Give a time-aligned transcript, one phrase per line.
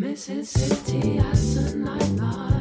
[0.00, 2.59] Mississippi as a nightmare.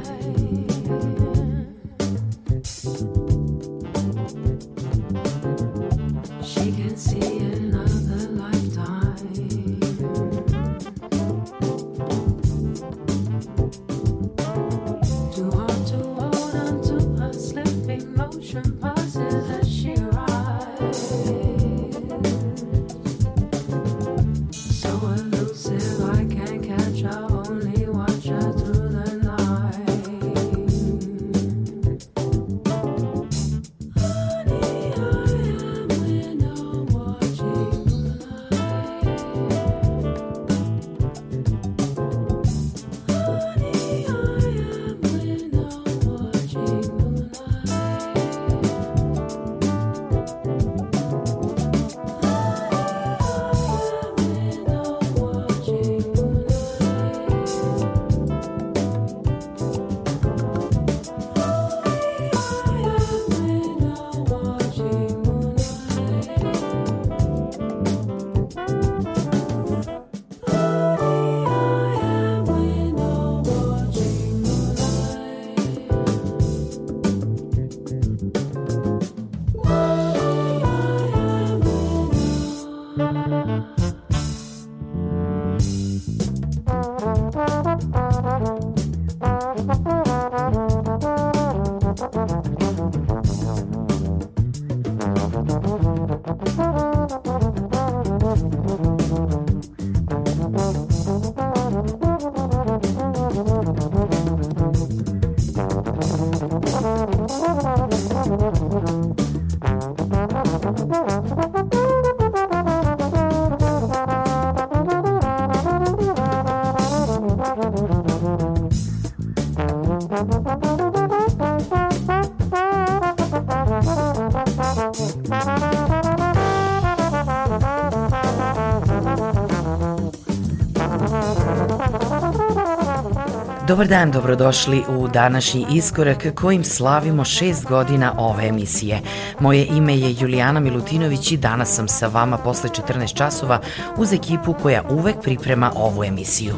[133.80, 139.02] Dobar dan, dobrodošli u današnji iskorak kojim slavimo šest godina ove emisije.
[139.40, 143.60] Moje ime je Julijana Milutinović i danas sam sa vama posle 14 časova
[143.98, 146.56] uz ekipu koja uvek priprema ovu emisiju.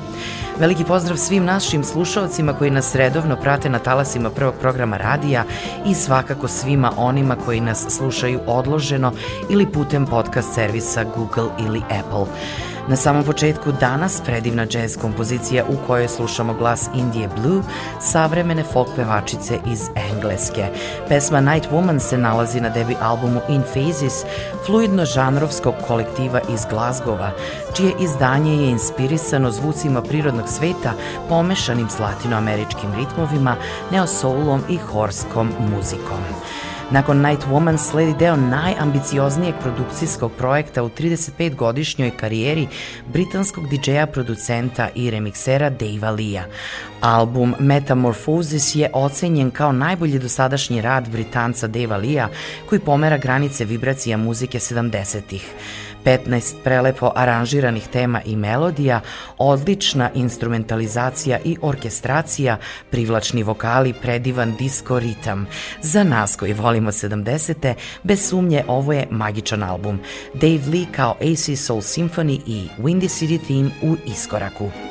[0.60, 5.44] Veliki pozdrav svim našim slušalcima koji nas redovno prate na talasima prvog programa radija
[5.86, 9.12] i svakako svima onima koji nas slušaju odloženo
[9.50, 12.26] ili putem podcast servisa Google ili Apple.
[12.88, 17.62] Na samom početku danas predivna jazz kompozicija u kojoj slušamo glas Indije Blue,
[18.00, 20.68] savremene folk pevačice iz Engleske.
[21.08, 24.24] Pesma Night Woman se nalazi na debi albumu In Phases,
[24.66, 27.32] fluidno žanrovskog kolektiva iz Glazgova,
[27.76, 30.94] čije izdanje je inspirisano zvucima prirodnog sveta
[31.30, 33.56] pomešanim s latinoameričkim ritmovima,
[33.92, 36.24] neosoulom i horskom muzikom.
[36.92, 42.68] Nakon Night Woman sledi deo najambicioznijeg produkcijskog projekta u 35-godišnjoj karijeri
[43.14, 46.46] britanskog DJ-a, producenta i remiksera Dave Lia.
[47.02, 52.30] Album Metamorphosis je ocenjen kao najbolji dosadašnji rad Britanca Dave Lia
[52.70, 55.46] koji pomera granice vibracija muzike 70-ih.
[56.06, 59.02] 15 prelepo aranžiranih tema i melodija,
[59.38, 62.58] odlična instrumentalizacija i orkestracija,
[62.90, 65.48] privlačni vokali, predivan disco ritam.
[65.82, 67.74] Za nas koji volimo 70.
[68.04, 70.00] bez sumnje ovo je magičan album.
[70.34, 74.91] Dave Lee kao AC Soul Symphony i Windy City Theme u iskoraku.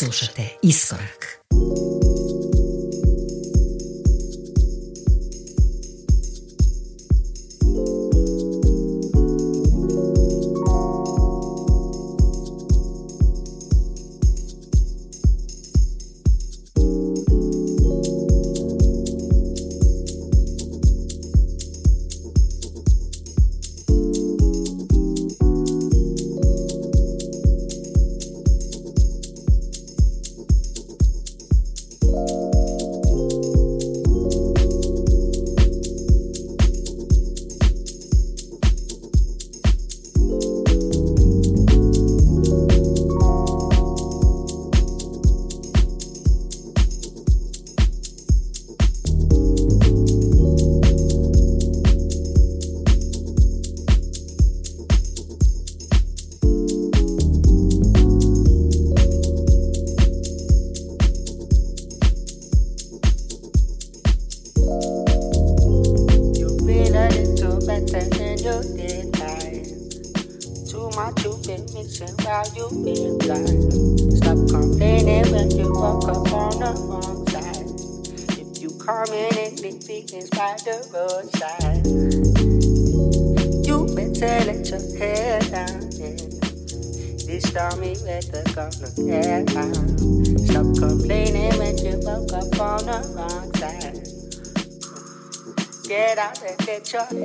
[0.00, 1.19] Slušate Iskorak.
[96.90, 97.19] teacher.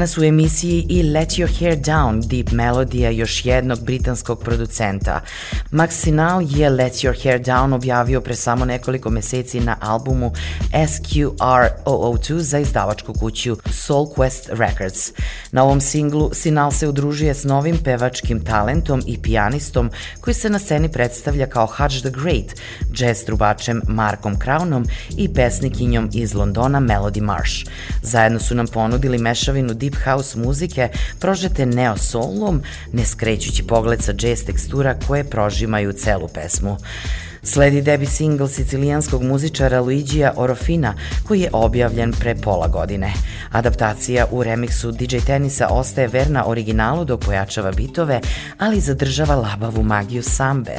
[0.00, 5.20] Danas u emisiji i Let Your Hair Down, deep melodija još jednog britanskog producenta.
[5.70, 10.32] Max Sinal je Let Your Hair Down objavio pre samo nekoliko meseci na albumu
[10.72, 15.12] SQR002 za izdavačku kuću Soul Quest Records.
[15.52, 20.58] Na ovom singlu Sinal se udružuje s novim pevačkim talentom i pijanistom koji se na
[20.58, 22.60] sceni predstavlja kao Hutch the Great,
[22.98, 27.66] jazz trubačem Markom Crownom i pesnikinjom iz Londona Melody Marsh.
[28.02, 34.12] Zajedno su nam ponudili mešavinu deep house muzike prožete neo soulom, ne skrećući pogled sa
[34.18, 36.76] jazz tekstura koje prožimaju celu pesmu.
[37.42, 40.94] Sledi debi singl sicilijanskog muzičara Luigija Orofina,
[41.28, 43.12] koji je objavljen pre pola godine.
[43.50, 48.20] Adaptacija u remiksu DJ Tenisa ostaje verna originalu dok pojačava bitove,
[48.58, 50.72] ali zadržava labavu magiju sambe.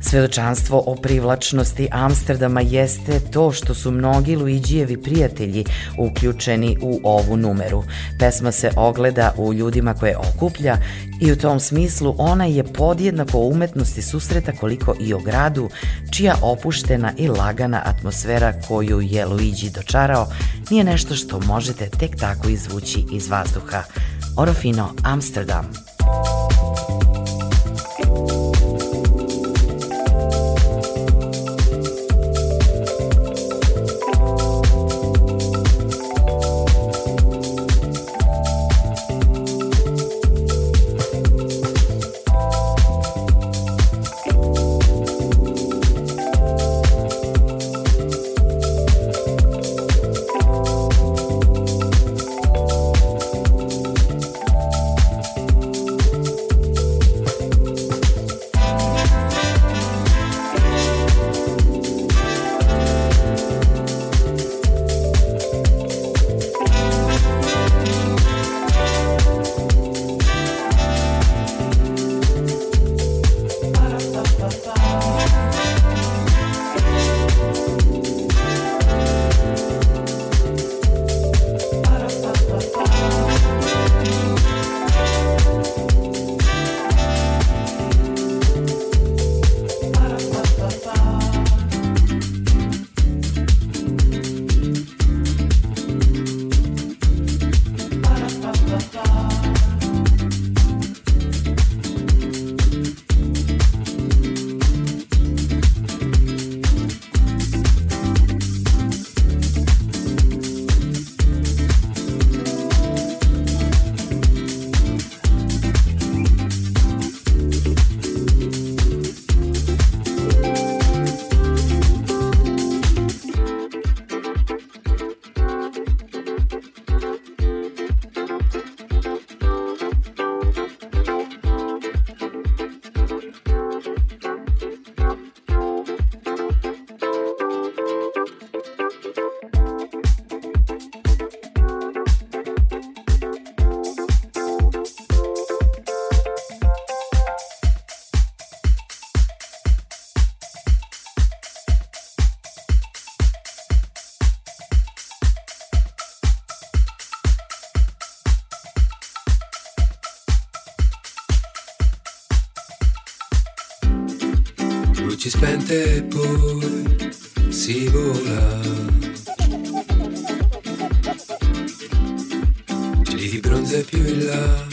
[0.00, 5.64] Svedočanstvo o privlačnosti Amsterdama jeste to što su mnogi Luigijevi prijatelji
[5.98, 7.84] uključeni u ovu numeru.
[8.18, 10.76] Pesma se ogleda u ljudima koje okuplja
[11.20, 15.70] i u tom smislu ona je podjednako umetnosti susreta koliko i o gradu,
[16.10, 20.26] čija opuštena i lagana atmosfera koju je Luigi dočarao
[20.70, 23.82] nije nešto što možete tek tako izvući iz vazduha.
[24.36, 25.72] Orofino, Amsterdam.
[165.58, 167.12] Spente e poi
[167.48, 168.60] si vola.
[173.02, 174.66] Cieli di bronzo più in là,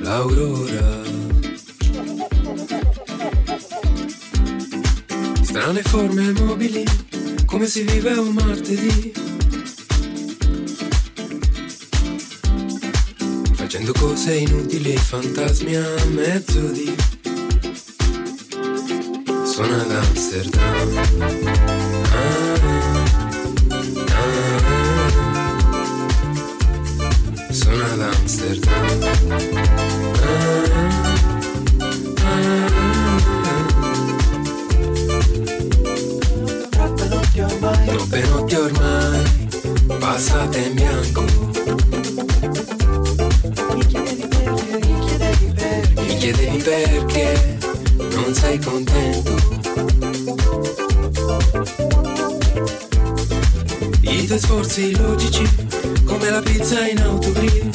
[0.00, 1.02] l'aurora.
[5.42, 6.84] Strane forme mobili,
[7.44, 9.12] come si vive un martedì.
[13.52, 16.94] Facendo cose inutili, fantasmi a mezzo di
[19.62, 20.62] sono ad Amsterdam.
[22.12, 22.54] Ah,
[24.14, 24.32] ah,
[27.52, 28.72] sono ad Amsterdam.
[30.22, 30.68] Ah,
[37.84, 39.48] Troppe notti ormai
[39.98, 41.24] passate in bianco.
[45.96, 47.58] Mi chiedevi perché
[48.14, 49.49] non sei contento.
[54.02, 55.42] I tuoi sforzi logici,
[56.04, 57.70] come la pizza in autogrill.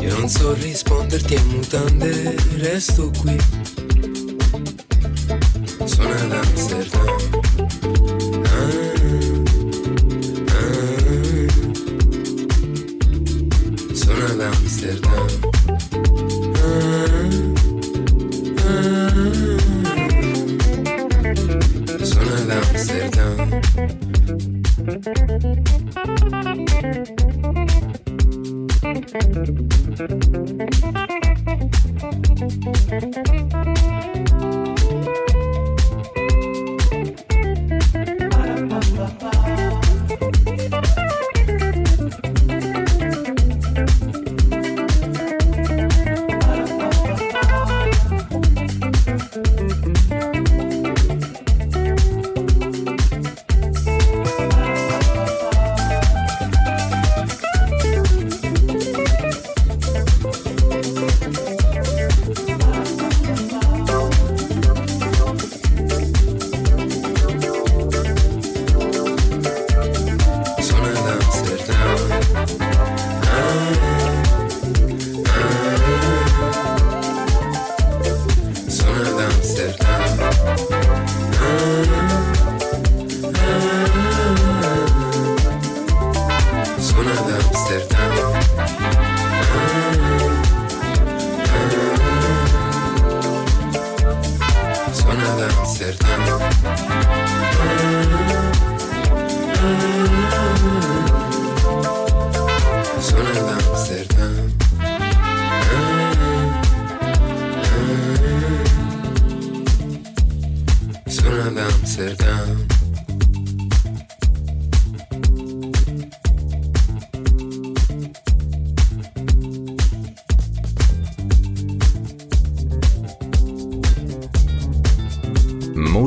[0.00, 3.71] Io non so risponderti a mutande, resto qui.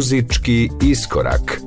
[0.06, 1.65] Muzički iskorak.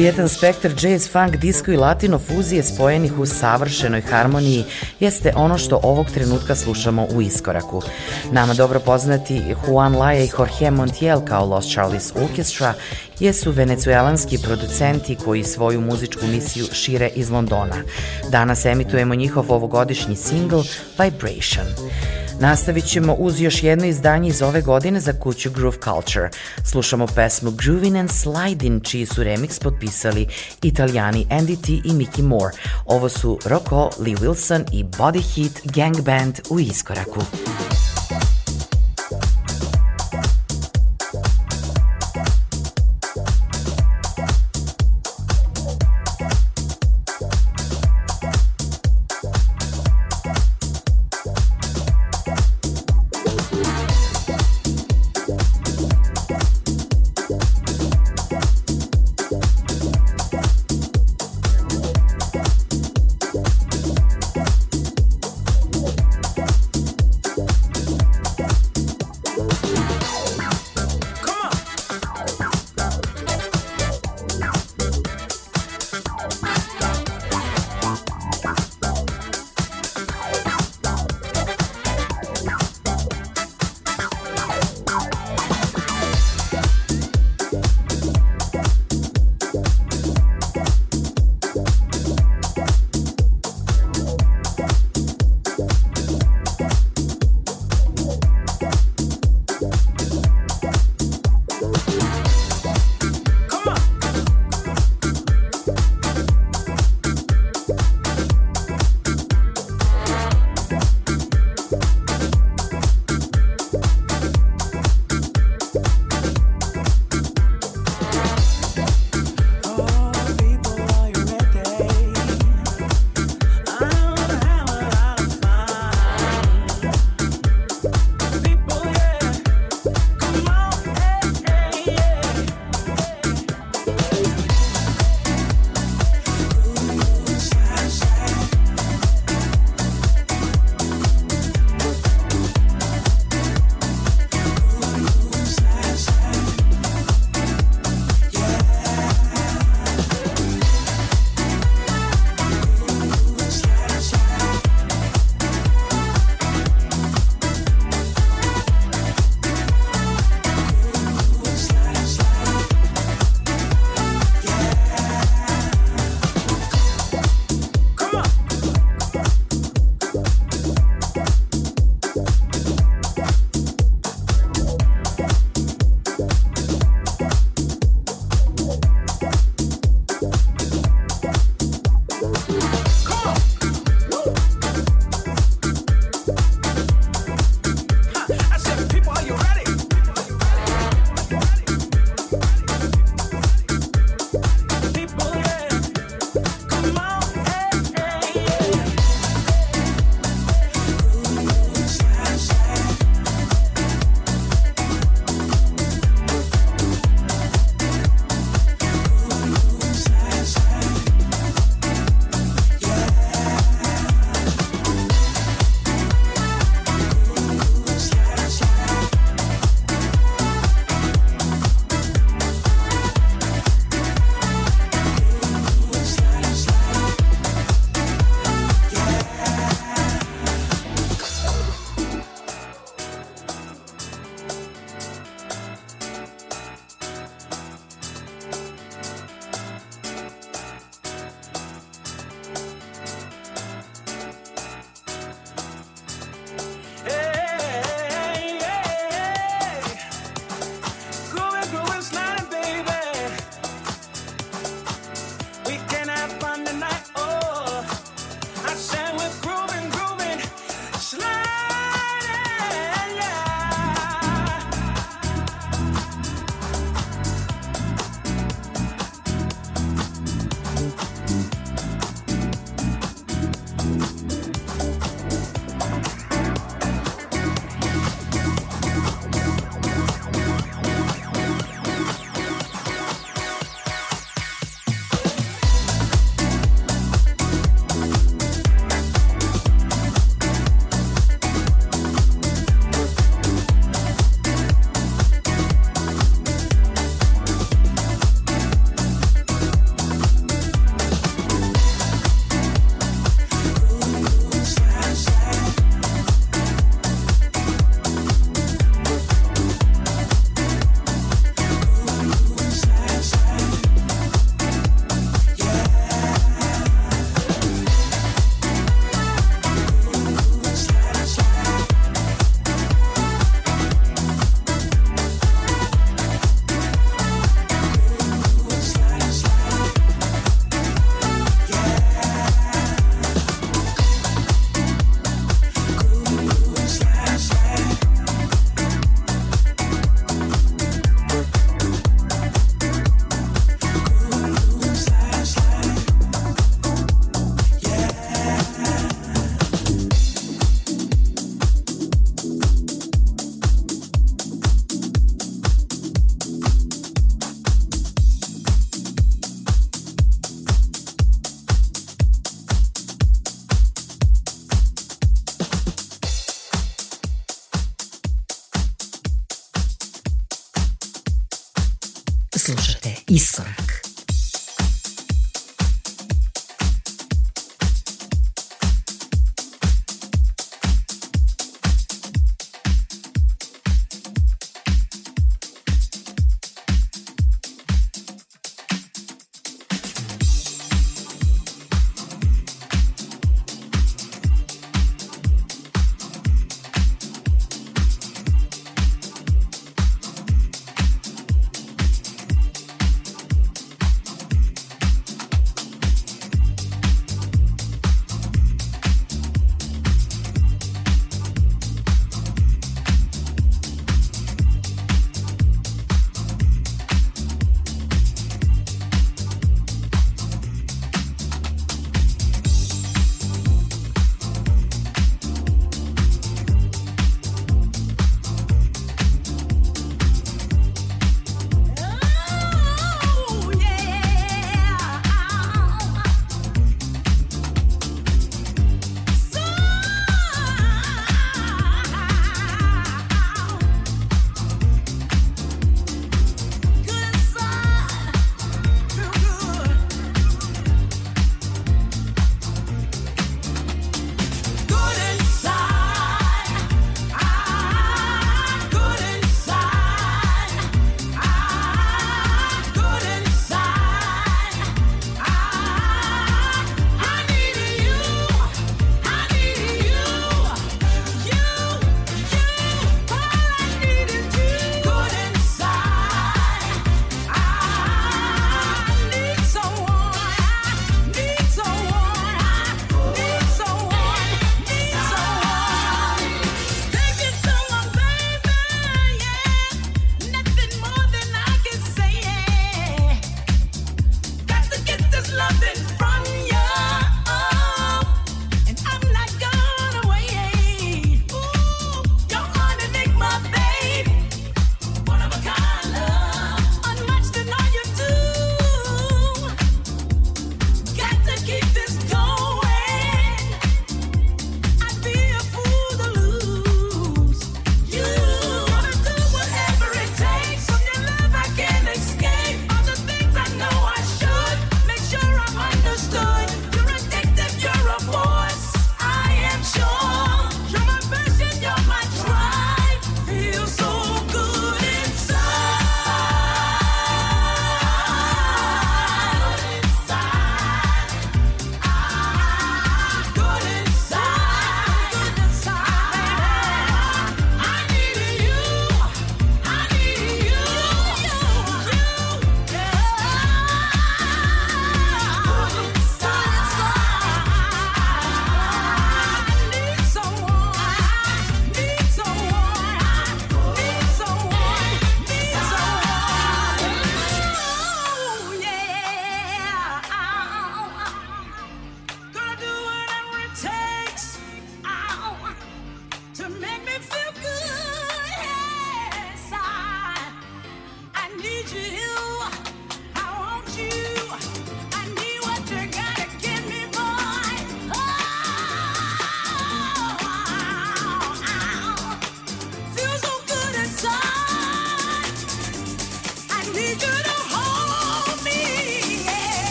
[0.00, 4.64] Prijetan spektar jazz, funk, disco i latino fuzije spojenih u savršenoj harmoniji
[5.00, 7.82] jeste ono što ovog trenutka slušamo u iskoraku.
[8.32, 12.74] Nama dobro poznati Juan Laja i Jorge Montiel kao Los Charles Orchestra
[13.18, 17.76] jesu venecuelanski producenti koji svoju muzičku misiju šire iz Londona.
[18.30, 20.62] Danas emitujemo njihov ovogodišnji single
[20.98, 21.66] Vibration.
[22.40, 26.30] Nastavit ćemo uz još jedno izdanje iz ove godine za kuću Groove Culture.
[26.64, 30.26] Slušamo pesmu Groovin' and Slidin', čiji su remix potpisali
[30.62, 32.56] italijani Andy T i Mickey Moore.
[32.86, 37.20] Ovo su Rocco, Lee Wilson i Body Heat Gang Band u iskoraku.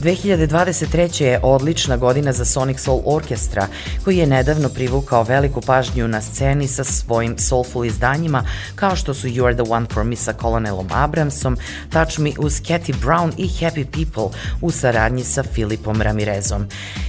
[0.00, 1.22] 2023.
[1.22, 3.66] je odlična godina za Sonic Soul Orchestra,
[4.04, 8.44] koji je nedavno privukao veliku pažnju na sceni sa svojim soulful izdanjima,
[8.74, 11.56] kao što su You Are The One For Me sa Colonelom Abramsom,
[11.92, 16.66] Touch Me uz Cathy Brown i Happy People u saradnji sa Filipom Ramirezom.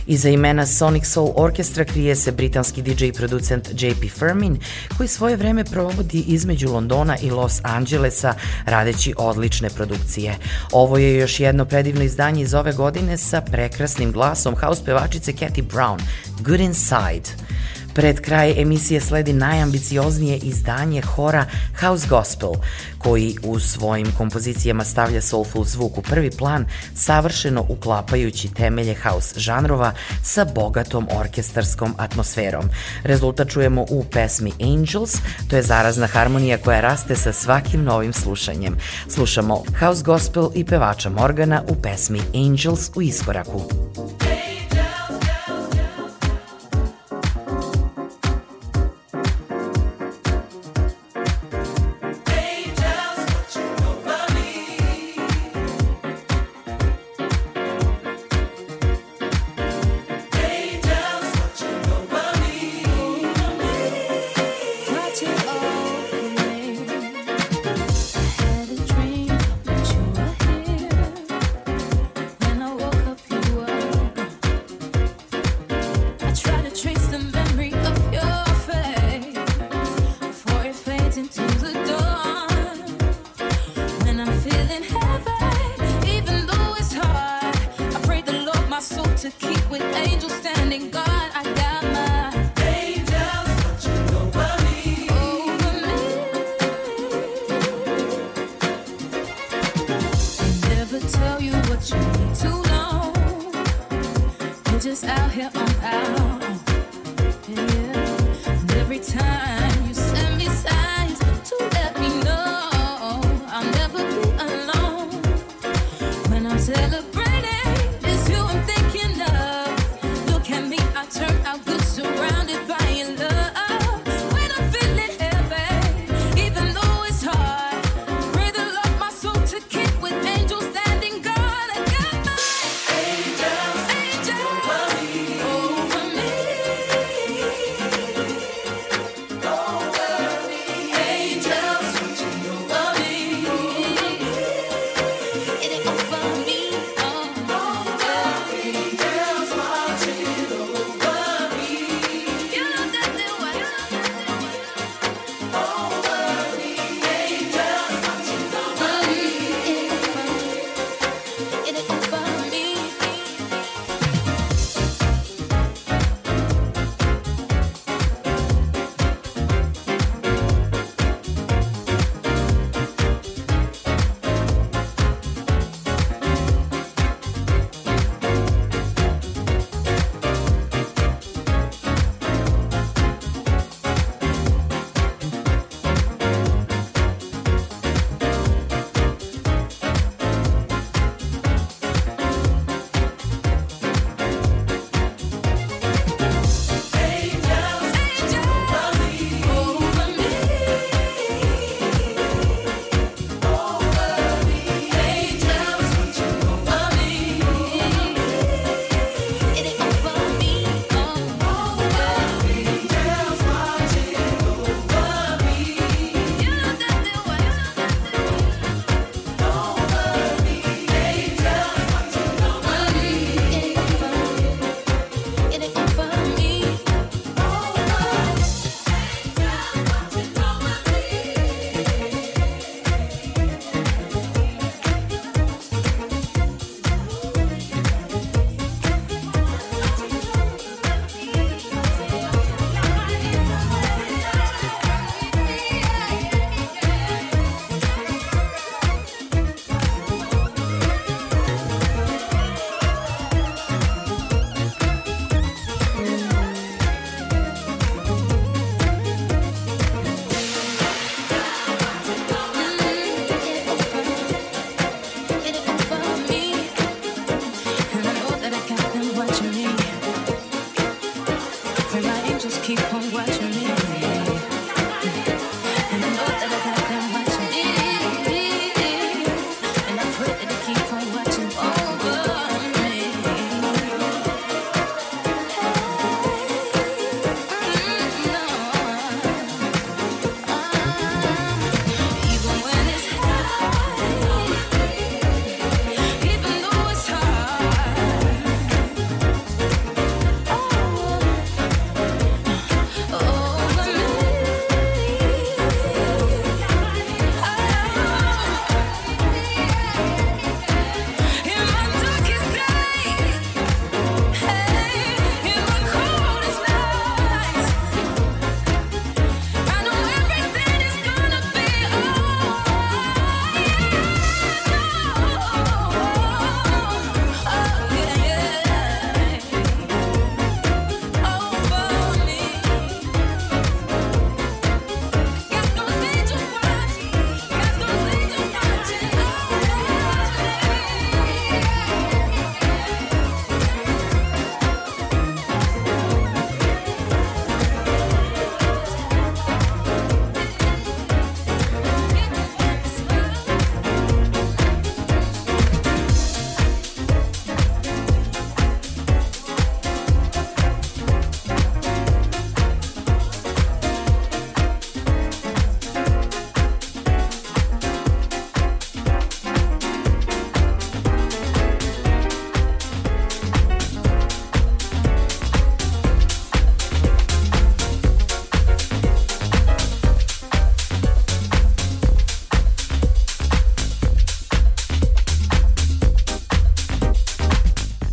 [0.07, 4.59] Iza imena Sonic Soul Orchestra krije se britanski DJ i producent JP Firmin,
[4.97, 8.33] koji svoje vreme provodi između Londona i Los Angelesa
[8.65, 10.37] radeći odlične produkcije.
[10.71, 12.80] Ovo je još jedno predivno izdanje iz ove godine
[13.17, 16.01] sa prekrasnim glasom house pevačice Cathy Brown,
[16.41, 17.29] Good Inside.
[17.93, 21.45] Pred kraj emisije sledi najambicioznije izdanje hora
[21.79, 22.51] House Gospel,
[22.97, 26.65] koji u svojim kompozicijama stavlja soulful zvuk u prvi plan,
[26.95, 32.69] savršeno uklapajući temelje house žanrova sa bogatom orkestarskom atmosferom.
[33.03, 35.15] Rezultat čujemo u pesmi Angels,
[35.49, 38.77] to je zarazna harmonija koja raste sa svakim novim slušanjem.
[39.07, 43.61] Slušamo House Gospel i pevača Morgana u pesmi Angels u iskoraku.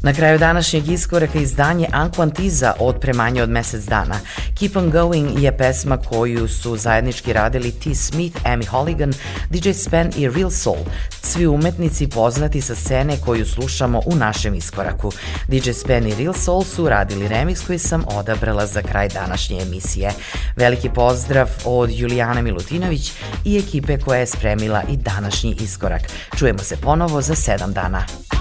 [0.09, 4.14] Na kraju današnjeg iskoraka izdanje Anquantiza od premanje od mesec dana.
[4.59, 7.94] Keep on Going je pesma koju su zajednički radili T.
[7.94, 9.12] Smith, Amy Holligan,
[9.50, 10.76] DJ Spen i Real Soul,
[11.22, 15.12] svi umetnici poznati sa scene koju slušamo u našem iskoraku.
[15.48, 20.11] DJ Spen i Real Soul su radili remix koji sam odabrala za kraj današnje emisije.
[20.56, 23.12] Veliki pozdrav od Julijana Milutinović
[23.44, 26.02] i ekipe koja je spremila i današnji iskorak.
[26.38, 28.38] Čujemo se ponovo za sedam dana.